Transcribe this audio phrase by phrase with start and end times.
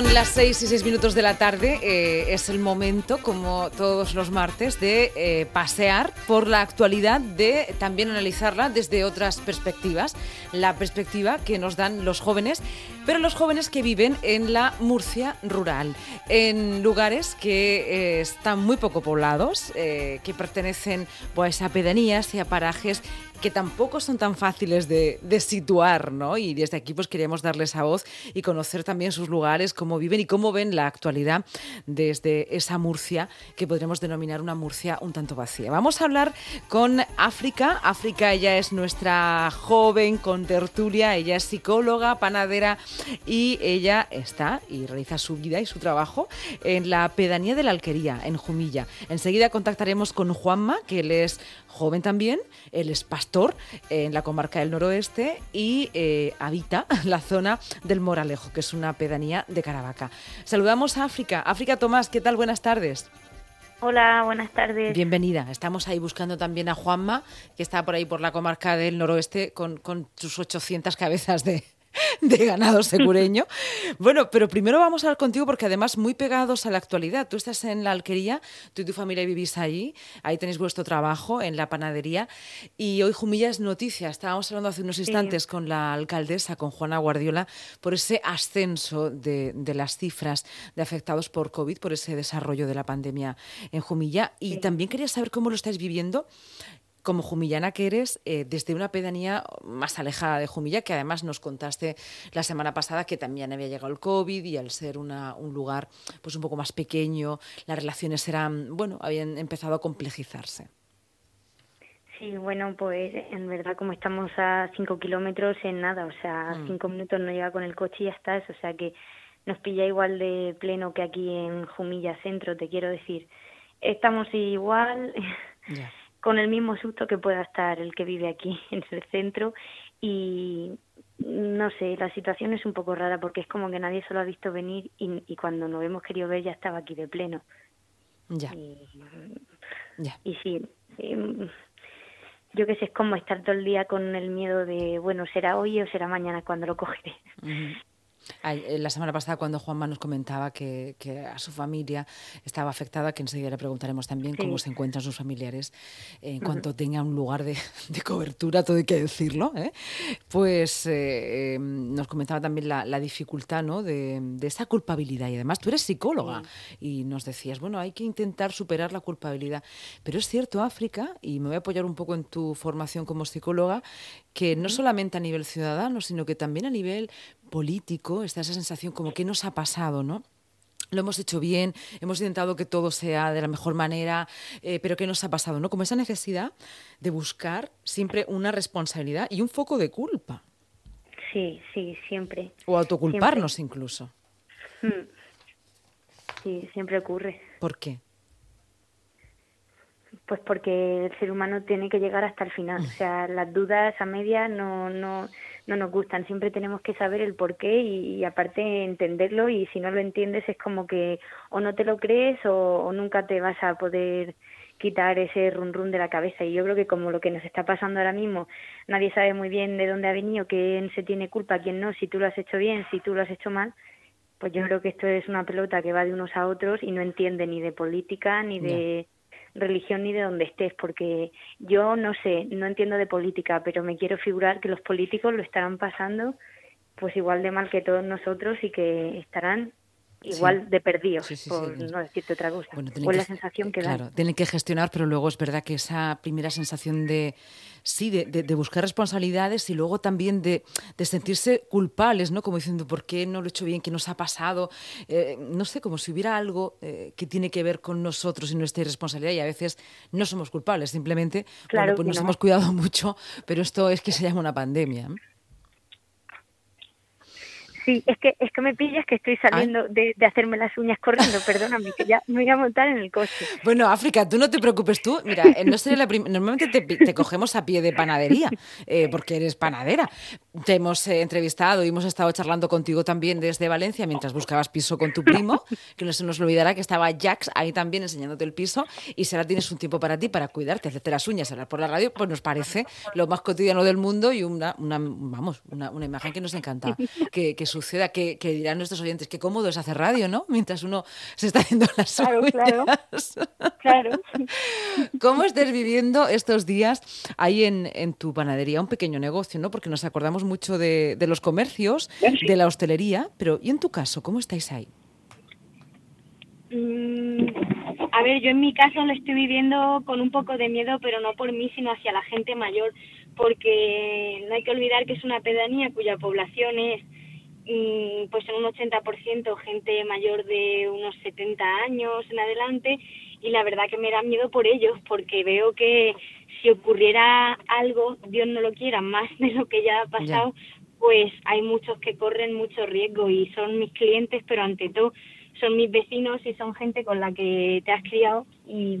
[0.00, 1.78] Son las 6 y 6 minutos de la tarde.
[1.82, 7.74] eh, es el momento, como todos los martes, de eh, pasear por la actualidad, de
[7.78, 10.14] también analizarla desde otras perspectivas.
[10.52, 12.62] La perspectiva que nos dan los jóvenes,
[13.04, 15.94] pero los jóvenes que viven en la Murcia rural,
[16.30, 17.80] en lugares que
[18.16, 23.02] eh, están muy poco poblados, que pertenecen pues, a pedanías y a parajes
[23.40, 26.36] que tampoco son tan fáciles de, de situar, ¿no?
[26.36, 30.20] Y desde aquí pues queremos darles a voz y conocer también sus lugares, cómo viven
[30.20, 31.44] y cómo ven la actualidad
[31.86, 35.70] desde esa Murcia que podremos denominar una Murcia un tanto vacía.
[35.70, 36.34] Vamos a hablar
[36.68, 37.80] con África.
[37.82, 42.78] África, ella es nuestra joven con tertulia, ella es psicóloga, panadera
[43.26, 46.28] y ella está y realiza su vida y su trabajo
[46.62, 48.86] en la pedanía de la Alquería, en Jumilla.
[49.08, 52.40] Enseguida contactaremos con Juanma, que él es joven también,
[52.72, 53.29] él es pastor
[53.90, 58.92] en la comarca del noroeste y eh, habita la zona del Moralejo, que es una
[58.94, 60.10] pedanía de Caravaca.
[60.44, 61.40] Saludamos a África.
[61.40, 62.36] África Tomás, ¿qué tal?
[62.36, 63.08] Buenas tardes.
[63.80, 64.92] Hola, buenas tardes.
[64.94, 65.46] Bienvenida.
[65.50, 67.22] Estamos ahí buscando también a Juanma,
[67.56, 71.64] que está por ahí por la comarca del noroeste con, con sus 800 cabezas de,
[72.20, 73.46] de ganado secureño.
[73.98, 77.28] Bueno, pero primero vamos a hablar contigo porque además muy pegados a la actualidad.
[77.28, 78.40] Tú estás en la alquería,
[78.72, 82.28] tú y tu familia vivís allí, ahí tenéis vuestro trabajo en la panadería
[82.78, 84.08] y hoy Jumilla es noticia.
[84.08, 87.46] Estábamos hablando hace unos instantes con la alcaldesa, con Juana Guardiola,
[87.80, 90.44] por ese ascenso de, de las cifras
[90.76, 93.36] de afectados por COVID, por ese desarrollo de la pandemia
[93.72, 94.32] en Jumilla.
[94.40, 94.60] Y Sí.
[94.60, 96.26] también quería saber cómo lo estáis viviendo
[97.02, 101.40] como jumillana que eres, eh, desde una pedanía más alejada de Jumilla, que además nos
[101.40, 101.96] contaste
[102.32, 105.88] la semana pasada que también había llegado el COVID y al ser una- un lugar
[106.22, 110.68] pues un poco más pequeño, las relaciones eran, bueno, habían empezado a complejizarse.
[112.18, 116.66] Sí, bueno, pues en verdad como estamos a cinco kilómetros en nada, o sea, Mm.
[116.66, 118.92] cinco minutos no llega con el coche y ya estás, o sea que
[119.46, 123.26] nos pilla igual de pleno que aquí en Jumilla Centro, te quiero decir.
[123.80, 125.14] Estamos igual,
[125.68, 125.90] Ya.
[126.20, 129.54] con el mismo susto que pueda estar el que vive aquí en el centro
[130.00, 130.72] y
[131.18, 134.20] no sé, la situación es un poco rara porque es como que nadie se lo
[134.20, 137.42] ha visto venir y, y cuando nos hemos querido ver ya estaba aquí de pleno.
[138.28, 138.88] Ya, Y,
[139.98, 140.18] ya.
[140.22, 140.64] Y sí,
[142.52, 145.58] yo qué sé, es como estar todo el día con el miedo de, bueno, será
[145.58, 147.14] hoy o será mañana cuando lo cogeré.
[148.44, 152.06] La semana pasada cuando Juanma nos comentaba que, que a su familia
[152.44, 154.42] estaba afectada, que enseguida le preguntaremos también Sí.
[154.42, 155.72] cómo se encuentran sus familiares
[156.22, 157.56] eh, en cuanto tenga un lugar de,
[157.88, 159.72] de cobertura, todo hay que decirlo, ¿eh?
[160.28, 163.82] pues eh, eh, nos comentaba también la, la dificultad ¿no?
[163.82, 166.42] de, de esa culpabilidad y además tú eres psicóloga
[166.80, 169.64] y nos decías, bueno, hay que intentar superar la culpabilidad,
[170.02, 173.24] pero es cierto, África, y me voy a apoyar un poco en tu formación como
[173.24, 173.82] psicóloga,
[174.32, 177.10] que no solamente a nivel ciudadano, sino que también a nivel
[177.50, 180.22] político está esa sensación como que nos ha pasado, ¿no?
[180.90, 184.26] Lo hemos hecho bien, hemos intentado que todo sea de la mejor manera,
[184.62, 185.60] eh, pero ¿qué nos ha pasado?
[185.60, 185.70] ¿no?
[185.70, 186.52] Como esa necesidad
[186.98, 190.42] de buscar siempre una responsabilidad y un foco de culpa,
[191.32, 192.50] Sí, sí, siempre.
[192.66, 194.10] o autoculparnos incluso.
[194.82, 195.06] Mm.
[196.42, 197.40] Sí, siempre ocurre.
[197.60, 198.00] ¿Por qué?
[200.26, 202.80] Pues porque el ser humano tiene que llegar hasta el final.
[202.80, 205.28] O sea, las dudas a medias no, no,
[205.70, 206.26] no nos gustan.
[206.26, 210.00] Siempre tenemos que saber el por qué y, y aparte entenderlo y si no lo
[210.00, 211.18] entiendes es como que
[211.50, 214.34] o no te lo crees o, o nunca te vas a poder
[214.78, 217.44] quitar ese run run de la cabeza y yo creo que como lo que nos
[217.44, 218.48] está pasando ahora mismo
[218.88, 222.08] nadie sabe muy bien de dónde ha venido quién se tiene culpa quién no si
[222.08, 223.74] tú lo has hecho bien si tú lo has hecho mal
[224.38, 226.92] pues yo creo que esto es una pelota que va de unos a otros y
[226.92, 229.06] no entiende ni de política ni de
[229.54, 233.96] religión ni de donde estés, porque yo no sé, no entiendo de política, pero me
[233.96, 236.34] quiero figurar que los políticos lo estarán pasando
[236.96, 239.72] pues igual de mal que todos nosotros y que estarán
[240.22, 241.48] igual de perdidos, Sí, sí, sí.
[241.50, 242.68] por no decirte otra cosa.
[242.74, 244.14] Bueno, la que- sensación que claro, dan.
[244.14, 247.34] tienen que gestionar, pero luego es verdad que esa primera sensación de
[247.82, 250.62] sí, de, de- de buscar responsabilidades y luego también de,
[250.98, 252.42] de sentirse culpables, ¿no?
[252.42, 253.80] Como diciendo, ¿por qué no lo he hecho bien?
[253.80, 254.68] ¿Qué nos ha pasado?
[255.08, 258.56] Eh, no sé, como si hubiera algo eh, que tiene que ver con nosotros y
[258.56, 259.78] nuestra irresponsabilidad y a veces
[260.12, 262.22] no somos culpables, simplemente Claro bueno, pues nos no.
[262.22, 263.16] hemos cuidado mucho,
[263.46, 265.08] pero esto es que se llama una pandemia.
[267.84, 270.98] Sí, es que es que me pillas que estoy saliendo de, de hacerme las uñas
[270.98, 273.46] corriendo, perdóname, que ya me voy a montar en el coche.
[273.64, 275.20] Bueno, África, tú no te preocupes tú.
[275.24, 278.50] Mira, no sería la normalmente te, te cogemos a pie de panadería,
[278.86, 280.10] eh, porque eres panadera.
[280.64, 284.98] Te hemos eh, entrevistado y hemos estado charlando contigo también desde Valencia mientras buscabas piso
[284.98, 285.64] con tu primo,
[285.96, 288.86] que no se nos olvidará que estaba Jax ahí también enseñándote el piso
[289.16, 291.80] y si ahora tienes un tiempo para ti, para cuidarte, hacerte las uñas, hablar por
[291.80, 295.90] la radio, pues nos parece lo más cotidiano del mundo y una, una vamos, una,
[295.90, 296.96] una imagen que nos encanta
[297.30, 300.44] que, que suceda, que, dirán nuestros oyentes, qué cómodo es hacer radio, ¿no?
[300.48, 301.04] Mientras uno
[301.36, 302.84] se está haciendo las Claro, claro.
[303.80, 304.10] claro.
[305.20, 307.00] ¿Cómo estás viviendo estos días
[307.36, 308.80] ahí en, en, tu panadería?
[308.80, 309.70] Un pequeño negocio, ¿no?
[309.70, 313.90] Porque nos acordamos mucho de, de los comercios, de la hostelería, pero ¿y en tu
[313.90, 314.22] caso?
[314.22, 314.88] ¿Cómo estáis ahí?
[316.70, 317.48] Mm,
[318.12, 321.20] a ver, yo en mi caso lo estoy viviendo con un poco de miedo, pero
[321.20, 322.92] no por mí, sino hacia la gente mayor,
[323.36, 327.02] porque no hay que olvidar que es una pedanía cuya población es
[328.30, 332.98] pues en un 80% gente mayor de unos 70 años en adelante
[333.42, 336.14] y la verdad que me da miedo por ellos porque veo que
[336.60, 340.54] si ocurriera algo, Dios no lo quiera, más de lo que ya ha pasado,
[340.98, 345.12] pues hay muchos que corren mucho riesgo y son mis clientes, pero ante todo
[345.58, 348.98] son mis vecinos y son gente con la que te has criado y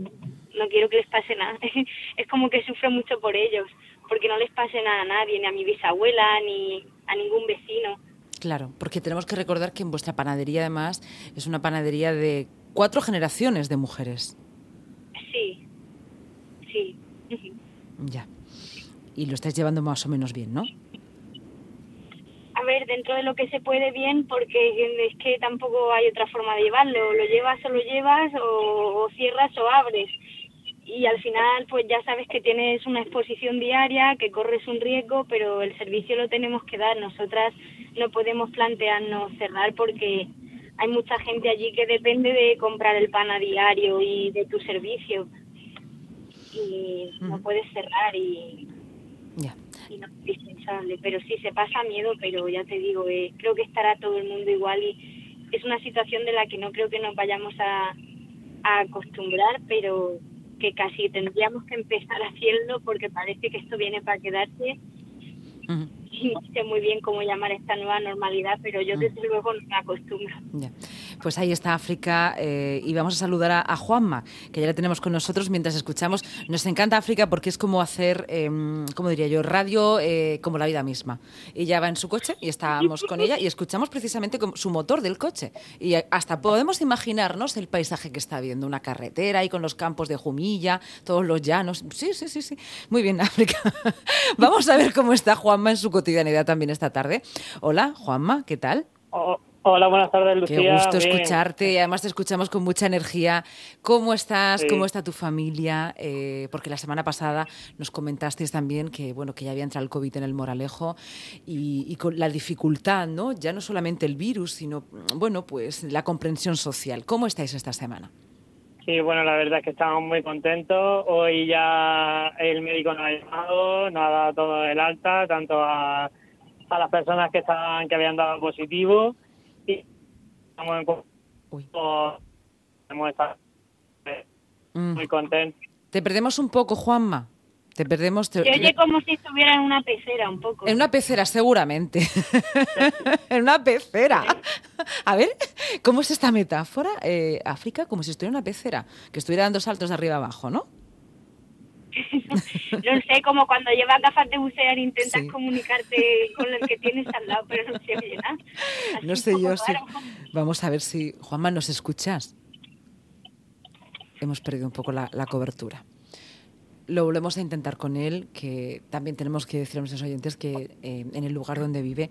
[0.56, 1.58] no quiero que les pase nada.
[2.16, 3.68] es como que sufro mucho por ellos,
[4.08, 7.98] porque no les pase nada a nadie, ni a mi bisabuela, ni a ningún vecino.
[8.40, 11.02] Claro, porque tenemos que recordar que en vuestra panadería además
[11.36, 14.36] es una panadería de cuatro generaciones de mujeres.
[15.30, 15.68] Sí,
[16.72, 16.96] sí.
[18.06, 18.26] Ya.
[19.14, 20.64] Y lo estáis llevando más o menos bien, ¿no?
[22.60, 26.26] a ver, dentro de lo que se puede bien, porque es que tampoco hay otra
[26.26, 30.10] forma de llevarlo, lo llevas o lo llevas, o, cierras o abres.
[30.84, 35.24] Y al final, pues ya sabes que tienes una exposición diaria, que corres un riesgo,
[35.24, 36.98] pero el servicio lo tenemos que dar.
[36.98, 37.54] Nosotras
[37.98, 40.28] no podemos plantearnos cerrar porque
[40.78, 44.58] hay mucha gente allí que depende de comprar el pan a diario y de tu
[44.60, 45.28] servicio.
[46.52, 48.66] Y no puedes cerrar y
[49.88, 54.18] indispensable, pero sí se pasa miedo, pero ya te digo, eh, creo que estará todo
[54.18, 57.54] el mundo igual y es una situación de la que no creo que nos vayamos
[57.58, 57.94] a,
[58.62, 60.18] a acostumbrar, pero
[60.60, 64.78] que casi tendríamos que empezar haciendo porque parece que esto viene para quedarse
[66.28, 69.76] no sé muy bien cómo llamar esta nueva normalidad, pero yo desde luego no me
[69.76, 70.34] acostumbro.
[71.20, 75.00] Pues ahí está África eh, y vamos a saludar a, Juanma, que ya la tenemos
[75.00, 76.24] con nosotros mientras escuchamos.
[76.48, 78.50] Nos encanta África porque es como hacer, eh,
[78.94, 81.20] como diría yo, radio eh, como la vida misma.
[81.54, 85.18] Ella va en su coche y estábamos con ella y escuchamos precisamente su motor del
[85.18, 85.52] coche.
[85.78, 90.08] Y hasta podemos imaginarnos el paisaje que está viendo, una carretera y con los campos
[90.08, 91.84] de Jumilla, todos los llanos.
[91.94, 92.56] Sí, sí, sí, sí.
[92.88, 93.58] Muy bien, África.
[94.38, 97.22] vamos a ver cómo está Juanma en su cotidianidad también esta tarde.
[97.60, 98.86] Hola, Juanma, ¿qué tal?
[99.10, 100.56] Oh, Hola, buenas tardes, Lucía.
[100.56, 103.44] Qué gusto escucharte y además te escuchamos con mucha energía.
[103.82, 104.64] ¿Cómo estás?
[104.64, 105.94] ¿Cómo está tu familia?
[105.98, 107.46] Eh, porque la semana pasada
[107.76, 110.96] nos comentasteis también que, bueno, que ya había entrado el COVID en el Moralejo
[111.44, 113.32] y, con la dificultad, ¿no?
[113.32, 114.84] Ya no solamente el virus, sino,
[115.16, 117.04] bueno, pues la comprensión social.
[117.04, 118.10] ¿Cómo estáis esta semana?
[118.86, 121.04] Sí, bueno, la verdad es que estamos muy contentos.
[121.06, 126.06] Hoy ya el médico nos ha llamado, nos ha dado todo el alta, tanto a,
[126.06, 129.14] a las personas que estaban que habían dado positivo
[130.60, 131.04] estamos
[134.74, 134.94] mm.
[134.94, 135.60] muy contentos.
[135.90, 137.28] Te perdemos un poco, Juanma.
[137.74, 138.26] Te perdemos.
[138.26, 140.66] Se oye como si estuviera en una pecera un poco.
[140.66, 142.06] En una pecera, seguramente.
[143.28, 144.24] en una pecera.
[145.04, 145.30] A ver,
[145.82, 146.90] ¿cómo es esta metáfora?
[147.02, 150.50] Eh, África, como si estuviera en una pecera, que estuviera dando saltos de arriba abajo,
[150.50, 150.66] ¿no?
[152.84, 157.26] No sé, como cuando llevas gafas de bucear intentas comunicarte con el que tienes al
[157.26, 158.38] lado, pero no se oye nada.
[159.02, 159.72] no sé yo si...
[160.32, 161.14] Vamos a ver si...
[161.20, 162.36] Juanma, ¿nos escuchas?
[164.20, 165.84] Hemos perdido un poco la, cobertura.
[166.86, 170.76] Lo volvemos a intentar con él, que también tenemos que decir a nuestros oyentes que
[170.82, 172.10] eh, en el lugar donde vive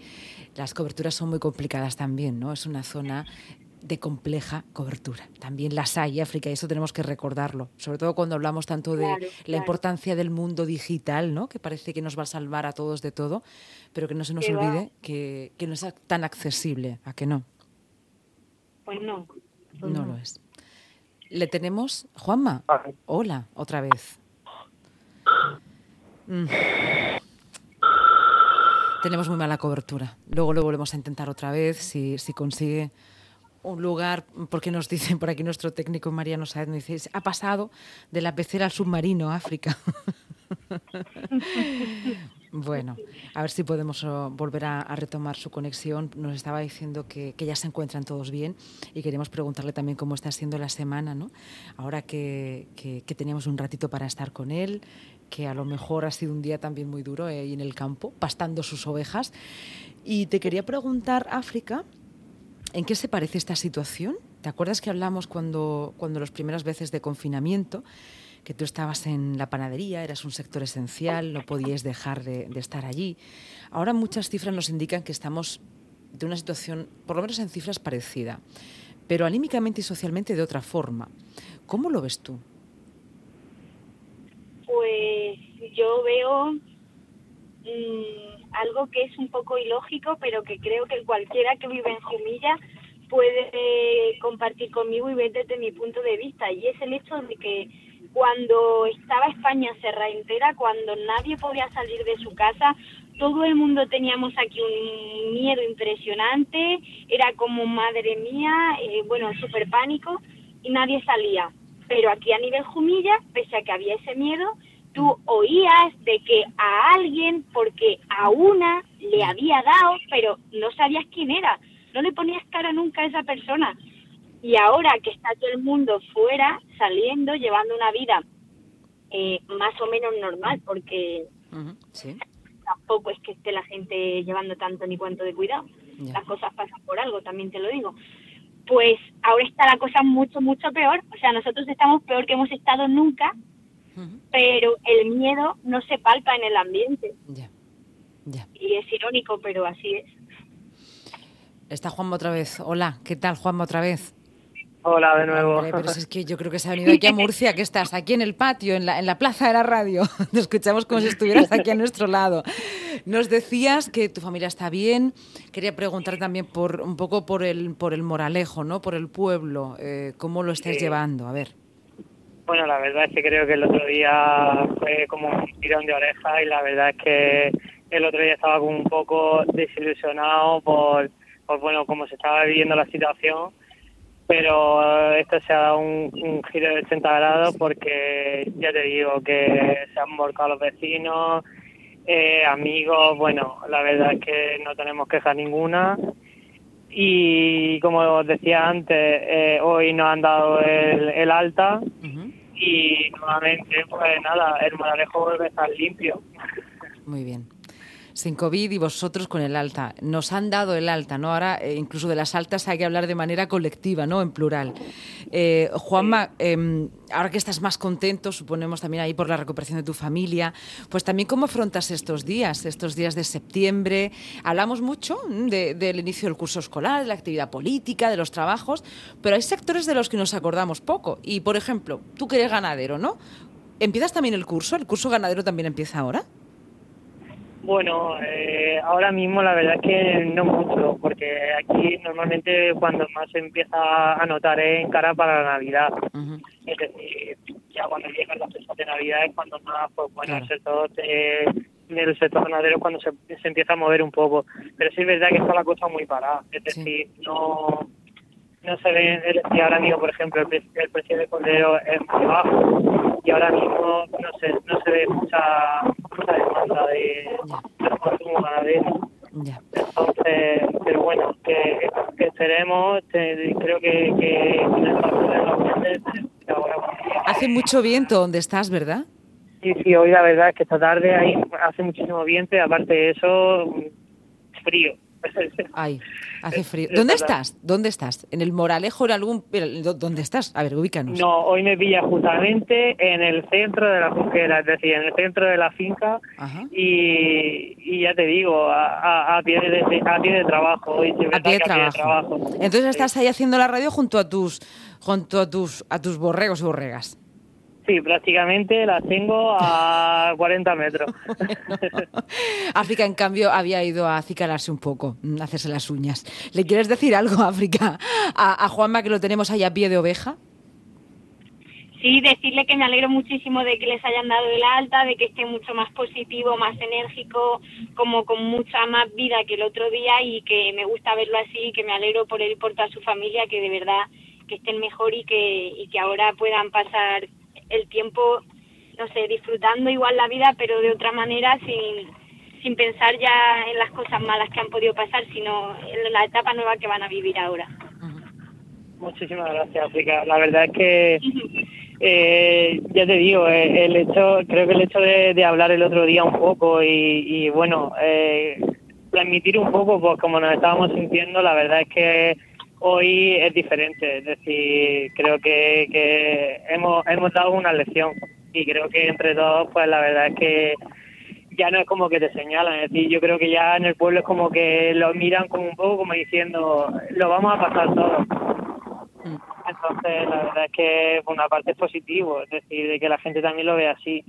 [0.56, 2.54] las coberturas son muy complicadas también, ¿no?
[2.54, 3.26] Es una zona
[3.82, 5.30] de compleja cobertura.
[5.40, 9.32] También las hay, África, y eso tenemos que recordarlo, sobre todo cuando hablamos tanto de
[9.46, 11.48] la importancia del mundo digital, ¿no?
[11.48, 13.44] que parece que nos va a salvar a todos de todo,
[13.94, 17.44] pero que no se nos olvide que, no es tan accesible, ¿a que no?
[18.86, 19.28] Pues no.
[19.82, 20.42] no, lo es.
[21.30, 22.08] ¿Le tenemos?
[22.16, 22.64] Juanma,
[23.06, 24.20] hola, otra vez.
[26.28, 26.46] Mm.
[29.04, 30.18] Tenemos muy mala cobertura.
[30.28, 32.92] Luego lo volvemos a intentar otra vez, si, si consigue
[33.64, 37.72] un lugar, porque nos dicen por aquí nuestro técnico Mariano Saez, nos dice, ha pasado
[38.12, 39.78] de la pecera al submarino, África.
[42.52, 42.98] bueno,
[43.34, 46.10] a ver si podemos oh, volver a, retomar su conexión.
[46.16, 48.56] Nos estaba diciendo que, ya se encuentran todos bien
[48.94, 51.30] y queremos preguntarle también cómo está siendo la semana, ¿no?
[51.78, 54.82] Ahora que, que, teníamos un ratito para estar con él,
[55.30, 58.14] que a lo mejor ha sido un día también muy duro ahí en el campo,
[58.20, 59.34] pastando sus ovejas.
[60.04, 61.84] Y te quería preguntar, África,
[62.72, 64.18] ¿En qué se parece esta situación?
[64.42, 67.84] ¿Te acuerdas que hablamos cuando, cuando las primeras veces de confinamiento,
[68.44, 72.86] que tú estabas en la panadería, eras un sector esencial, no podías dejar de, estar
[72.86, 73.18] allí?
[73.72, 75.62] Ahora muchas cifras nos indican que estamos
[76.14, 78.40] de una situación, por lo menos en cifras, parecida,
[79.08, 81.10] pero anímicamente y socialmente de otra forma.
[81.66, 82.38] ¿Cómo lo ves tú?
[84.68, 85.40] Pues
[85.74, 86.52] yo veo
[87.64, 92.00] mm, algo que es un poco ilógico, pero que creo que cualquiera que vive en
[92.02, 92.56] Jumilla
[93.10, 97.36] puede compartir conmigo y ver desde mi punto de vista, y es el hecho de
[97.36, 97.68] que
[98.14, 102.76] cuando estaba España cerrada entera, cuando nadie podía salir de su casa,
[103.18, 106.80] todo el mundo teníamos aquí un miedo impresionante,
[107.10, 110.22] era como madre mía, eh, bueno, súper pánico
[110.64, 111.50] y nadie salía.
[111.88, 114.54] Pero aquí a nivel Jumilla, pese a que había ese miedo,
[114.94, 121.06] tú oías de que a alguien, porque a una le había dado, pero no sabías
[121.14, 121.60] quién era,
[121.94, 123.78] no le ponías cara nunca a esa persona.
[124.42, 128.24] Y ahora que está todo el mundo fuera, saliendo, llevando una vida
[129.12, 131.26] eh, más o menos normal, porque
[132.64, 135.66] tampoco es que esté la gente llevando tanto ni cuanto de cuidado.
[136.00, 137.94] Las cosas pasan por algo, también te lo digo.
[138.66, 141.04] Pues ahora está la cosa mucho, mucho peor.
[141.14, 143.34] O sea, nosotros estamos peor que hemos estado nunca,
[144.32, 147.14] pero el miedo no se palpa en el ambiente.
[148.54, 150.06] Y es irónico, pero así es.
[151.70, 152.60] Está Juanma otra vez.
[152.60, 154.14] Hola, ¿qué tal Juanma otra vez?
[154.82, 155.62] Hola de nuevo.
[155.62, 158.14] pero es que yo creo que se ha venido aquí a Murcia, que estás aquí
[158.14, 160.04] en el patio, en la, en la plaza de la radio.
[160.32, 162.44] Te escuchamos como si estuvieras aquí a nuestro lado.
[163.06, 165.14] Nos decías que tu familia está bien.
[165.52, 168.82] Quería preguntar también por un poco por el, por el moralejo, ¿no?
[168.82, 169.76] Por el pueblo.
[169.80, 171.28] Eh, ¿Cómo lo estás llevando?
[171.28, 171.59] A ver.
[172.50, 175.94] Bueno, la verdad es que creo que el otro día fue como un tirón de
[175.94, 177.52] oreja y la verdad es que
[177.92, 181.12] el otro día estaba como un poco desilusionado por,
[181.46, 183.52] por bueno, cómo se estaba viviendo la situación.
[184.26, 189.86] Pero esto se ha dado un, giro de 80 grados porque ya te digo que
[189.94, 191.44] se han volcado los vecinos,
[192.08, 196.00] eh, amigos, bueno, la verdad es que no tenemos quejas ninguna.
[196.90, 201.82] Y como os decía antes, eh, hoy nos han dado el, alta
[202.60, 206.22] y nuevamente, pues nada, el moralejo vuelve a estar limpio.
[207.06, 207.59] Muy bien
[208.20, 209.96] sin COVID y vosotros con el alta.
[210.02, 211.32] Nos han dado el alta, ¿no?
[211.32, 214.22] Ahora eh, incluso de las altas hay que hablar de manera colectiva, ¿no?
[214.22, 214.74] En plural.
[215.32, 219.84] Eh, Juanma, em, ahora que estás más contento, suponemos también ahí por la recuperación de
[219.84, 220.54] tu familia,
[220.90, 224.12] pues también cómo afrontas estos días, estos días de septiembre.
[224.44, 228.84] Hablamos mucho mm, del inicio del curso escolar, de la actividad política, de los trabajos,
[229.22, 231.20] pero hay sectores de los que nos acordamos poco.
[231.24, 233.18] Y, por ejemplo, tú que eres ganadero, ¿no?
[233.80, 234.76] ¿Empiezas también el curso?
[234.76, 236.26] ¿El curso ganadero también empieza ahora?
[237.70, 243.30] Bueno, eh, ahora mismo la verdad es que no mucho, porque aquí normalmente cuando más
[243.30, 245.94] se empieza a notar es en cara para la Navidad.
[246.66, 247.38] Es decir,
[247.70, 252.18] ya cuando llegan las fechas de Navidad es cuando más, pues bueno, el sector el
[252.18, 254.48] sector ganadero es cuando se, se, empieza a mover un poco.
[254.76, 256.42] Pero sí es verdad que está la cosa muy parada.
[256.52, 257.88] Es decir, no
[258.64, 262.26] no se ve, y ahora mismo, por ejemplo, el, el precio del cordero es muy
[262.26, 265.82] bajo y ahora mismo no se, no se ve mucha,
[266.26, 267.38] demanda de,
[268.00, 269.00] consumo ganadero.
[269.74, 274.66] Entonces, pero bueno, que, que esperemos, creo que, que
[277.26, 279.06] Hace mucho viento donde estás, ¿verdad?
[279.62, 282.94] Sí, sí, hoy la verdad es que esta tarde hay, hace muchísimo viento y aparte
[282.94, 283.76] de eso,
[284.64, 284.94] frío.
[285.74, 286.00] Ay,
[286.42, 286.90] hace frío.
[286.94, 287.58] ¿Dónde estás?
[287.62, 288.28] ¿Dónde estás?
[288.32, 289.44] ¿En el Moralejo en algún
[289.98, 290.54] dónde estás?
[290.56, 291.20] A ver, ubícanos.
[291.20, 295.14] No, hoy me pilla justamente en el centro de la Junquera, es decir, en el
[295.16, 296.20] centro de la finca
[296.72, 301.60] y, ya te digo, a, pie de a pie de trabajo hoy a pie de
[301.60, 302.50] trabajo.
[302.56, 304.60] Entonces estás ahí haciendo la radio junto a tus
[305.00, 307.18] junto a tus a tus borregos y borregas.
[307.90, 311.12] Sí, prácticamente las tengo a 40 metros.
[312.76, 316.24] África, en cambio, había ido a acicalarse un poco, a hacerse las uñas.
[316.54, 317.98] ¿Le quieres decir algo, África,
[318.36, 320.38] a, a Juanma, que lo tenemos ahí a pie de oveja?
[322.00, 325.26] Sí, decirle que me alegro muchísimo de que les hayan dado el alta, de que
[325.26, 327.60] esté mucho más positivo, más enérgico,
[327.96, 331.72] como con mucha más vida que el otro día y que me gusta verlo así,
[331.74, 334.04] que me alegro por él y por toda su familia, que de verdad
[334.48, 337.28] que estén mejor y que, y que ahora puedan pasar
[337.70, 338.42] el tiempo,
[338.98, 342.10] no sé, disfrutando igual la vida, pero de otra manera, sin,
[342.62, 346.54] sin pensar ya en las cosas malas que han podido pasar, sino en la etapa
[346.54, 347.68] nueva que van a vivir ahora.
[349.00, 350.26] Muchísimas gracias, África.
[350.26, 351.20] La verdad es que,
[352.02, 356.06] eh, ya te digo, eh, el hecho, creo que el hecho de, hablar el otro
[356.06, 358.60] día un poco y, bueno, eh,
[359.12, 362.38] transmitir un poco, pues como nos estábamos sintiendo, la verdad es que
[362.80, 364.20] hoy es diferente.
[364.20, 368.14] Es decir, creo que, hemos, hemos dado una lección
[368.54, 370.74] y creo que entre todos, pues la verdad es que,
[371.58, 373.96] ya no es como que te señalan, es decir, yo creo que ya en el
[373.96, 377.94] pueblo es como que lo miran como un poco como diciendo, lo vamos a pasar
[377.94, 378.26] todo.
[379.68, 383.42] Entonces, la verdad es que una parte es positivo, es decir, de que la gente
[383.42, 384.24] también lo ve así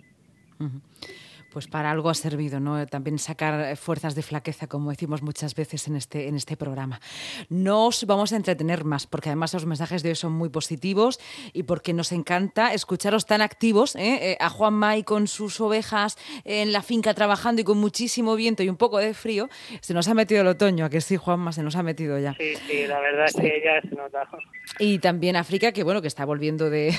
[1.50, 2.86] pues para algo ha servido, ¿no?
[2.86, 7.00] También sacar fuerzas de flaqueza, como decimos muchas veces en este, en este programa.
[7.48, 11.20] No os vamos a entretener más, porque además los mensajes de hoy son muy positivos
[11.52, 14.32] y porque nos encanta escucharos tan activos, ¿eh?
[14.32, 18.62] Eh, a Juan May con sus ovejas en la finca trabajando y con muchísimo viento
[18.62, 19.48] y un poco de frío.
[19.80, 22.34] Se nos ha metido el otoño, a que sí, Juanma, se nos ha metido ya.
[22.34, 24.28] Sí, sí, la verdad es que ya se nota.
[24.78, 26.94] Y también África, que bueno, que está volviendo de,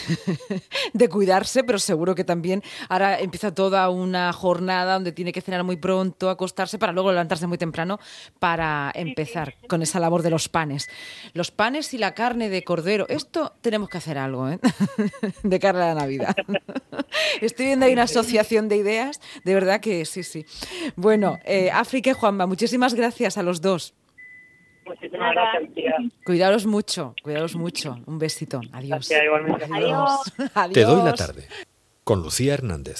[0.93, 5.63] de cuidarse, pero seguro que también ahora empieza toda una jornada donde tiene que cenar
[5.63, 8.00] muy pronto, acostarse para luego levantarse muy temprano
[8.39, 10.89] para empezar con esa labor de los panes.
[11.33, 14.60] Los panes y la carne de cordero, esto tenemos que hacer algo, ¿eh?
[15.43, 16.36] de cara a la Navidad.
[17.41, 20.45] Estoy viendo ahí una asociación de ideas, de verdad que sí, sí.
[20.95, 23.93] Bueno, eh, África y Juanma, muchísimas gracias a los dos.
[24.86, 25.95] Muchísimas gracias.
[26.25, 28.00] Cuidaros mucho, cuidaros mucho.
[28.07, 28.62] Un besito.
[28.74, 29.12] Adiós.
[29.12, 30.33] Adiós.
[30.55, 30.74] Adiós.
[30.74, 31.48] Te doy la tarde
[32.03, 33.00] con Lucía Hernández.